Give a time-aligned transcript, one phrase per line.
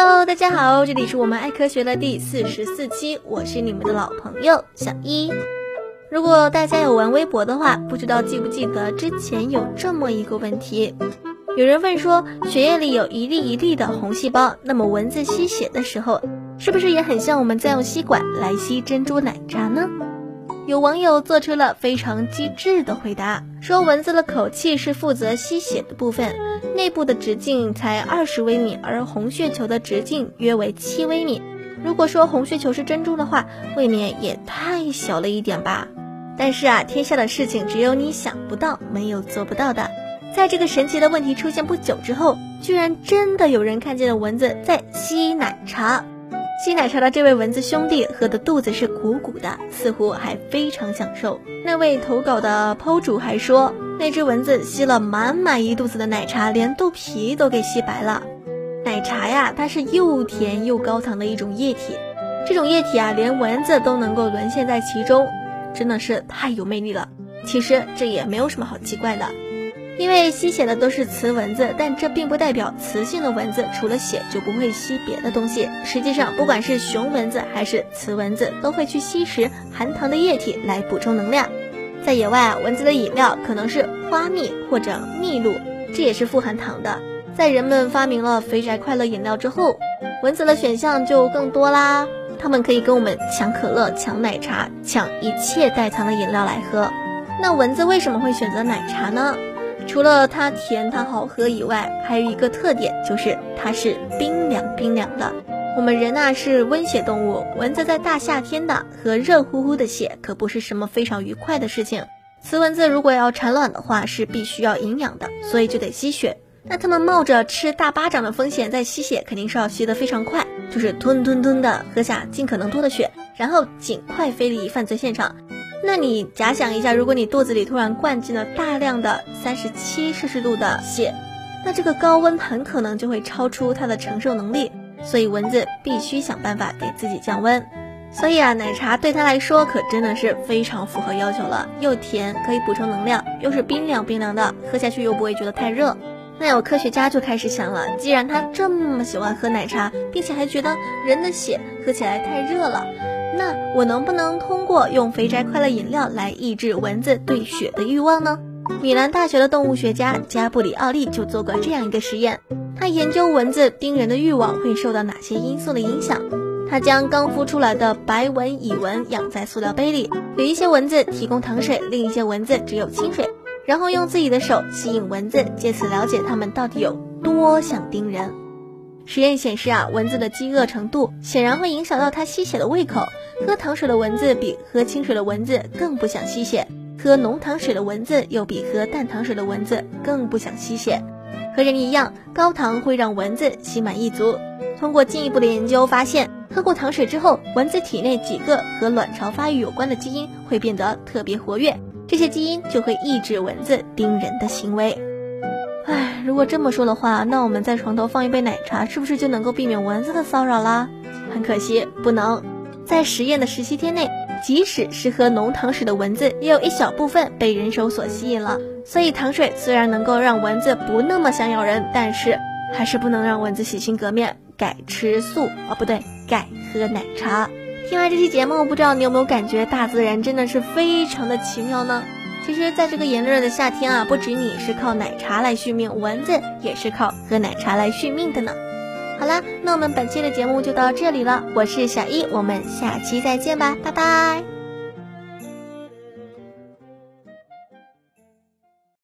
[0.00, 5.28] Hello，大家好，这里是我们爱科学的第四十四期，我是你们的老朋友小一。
[6.08, 10.94] 如果大家有玩微博的话，不知道记不记得之前有这么一个问题，
[11.56, 16.22] 有人问说，血液里有一粒一粒的红细胞，那么蚊子吸血的时候，
[16.58, 19.88] 是不是也很像我们在用吸管来吸珍珠奶茶呢？
[20.68, 26.36] 有网友做出了非常机智的回答，说蚊子的口气是负责吸血的部分，
[26.76, 31.40] 内部的直径才二十微米，而红血球的直径约为七微米。
[31.82, 33.46] 如果说红血球是珍珠的话，
[33.78, 35.88] 未免也太小了一点吧？
[36.36, 39.90] 但是啊，天下的事情只有你想不到，没有做不到的。
[40.36, 46.04] 在这个神奇的问题出现不久之后，居然真的有人看见了蚊子在吸奶茶。
[46.58, 51.40] 吸奶茶的这位蚊子兄弟喝的肚子是鼓鼓的，似乎还非常享受。
[51.64, 58.24] 那位投稿的剖主还说，那只蚊子吸了满满一肚子的奶茶，连肚皮都给吸白了。
[58.84, 61.94] 奶茶呀，它是又甜又高糖的一种液体，
[62.44, 65.28] 这种液体啊，连蚊子都能够沦陷在其中，
[65.72, 67.08] 真的是太有魅力了。
[67.46, 69.24] 其实这也没有什么好奇怪的。
[69.98, 75.68] 因为吸血的都是雌蚊子，但这并不代表雌性的蚊子除了血就不会吸别的东西。
[75.84, 81.48] 实际上，不管是雄蚊子还是雌蚊子，都会去吸食含糖的液体来补充能量。
[82.06, 85.52] 在野外啊，蚊子的饮料可能是花蜜或者蜜露，
[85.92, 86.98] 这也是富含糖的。
[87.36, 89.78] 在人们发明了肥宅快乐饮料之后，
[90.22, 92.06] 蚊子的选项就更多啦。
[92.38, 96.88] 它们可以跟我们抢可乐、抢奶茶、抢一切带糖的饮料来喝。
[97.42, 99.36] 那蚊子为什么会选择奶茶呢？
[99.88, 105.32] 除了它甜、它好喝以外，还有一个特点就是它是冰凉冰凉的。
[105.76, 112.04] 我们人呐是温血动物，蚊子在大夏天的喝热乎乎的血可不是什么非常愉快的事情。
[112.42, 116.36] 雌蚊子如果要产卵的话，是必须要营养的，所以就得吸血。
[116.64, 125.34] 那它们冒着吃大巴掌的风险在吸血，肯定是要吸得非常快，就是吞吞吞的喝下尽可能多的血，然后尽快飞离犯罪现场。
[125.84, 131.14] 那你假想一下，如果你肚子里突然灌进了大量的三十七摄氏度的血，
[131.64, 134.72] 那这个高温很可能就会超出它的承受能力，
[135.02, 137.64] 所以蚊子必须想办法给自己降温。
[138.10, 145.96] 所以啊，奶茶对它来说可真的是非常符合要求了，又甜可以补充能量，又是冰凉冰凉的，喝下去又不会觉得太热。
[146.40, 150.74] 那有科学家就开始想了，既然他这么喜欢喝奶茶，并且还觉得
[151.06, 152.84] 人的血喝起来太热了。
[153.38, 158.40] 那我能不能通过用肥宅快乐饮料来抑制蚊子对血的欲望呢？
[158.82, 162.40] 米兰大学的动物学家加布里奥利就做过这样一个实验，
[162.76, 166.20] 他研究蚊子叮人的欲望会受到哪些因素的影响。
[166.68, 173.30] 他将刚孵出来的白纹蚁蚊养在塑料杯里，有一些蚊子提供糖水，另一些蚊子只有清水，
[173.64, 178.30] 然后用自己的手吸引蚊子，借此了解它们到底有多想叮人。
[179.10, 183.00] 实验显示啊，蚊子的饥饿程度显然会影响到它吸血的胃口。
[183.46, 186.68] 喝糖水的蚊子比喝清水的蚊子更不想吸血，
[187.02, 191.02] 喝浓糖水的蚊子又比喝淡糖水的蚊子更不想吸血。
[191.56, 194.36] 和人一样，高糖会让蚊子心满意足。
[194.78, 201.74] 通过进一步的研究发现，喝过糖水之后，蚊子体内几个和卵巢发育有关的基因会变得特别活跃，
[202.06, 205.07] 这些基因就会抑制蚊子叮人的行为。
[205.88, 210.86] 唉，如果这么说的话，那我们在床头放一杯奶茶，是不是就能够避免蚊子的骚扰啦？
[211.32, 212.42] 很可惜，不能。
[212.84, 214.06] 在实验的十七天内，
[214.44, 218.58] 即使是喝浓糖水的蚊子，也有一小部分被人手所吸引了。
[218.84, 222.38] 所以，糖水虽然能够让蚊子不那么想咬人，但是
[222.74, 227.48] 还是不能让蚊子洗心革面，改吃素哦，不对，改喝奶茶。
[227.88, 232.02] 听完这期节目，不知道你有没有感觉大自然真的是非常的奇妙呢？
[232.48, 238.50] 其实，在这个炎热的夏天啊，不止你是靠奶茶来续命，蚊子也是靠喝奶茶来续命的呢。
[239.20, 244.57] 好啦，那我们本期的节目就到这里了，我是小易，我们下期再见吧，拜拜。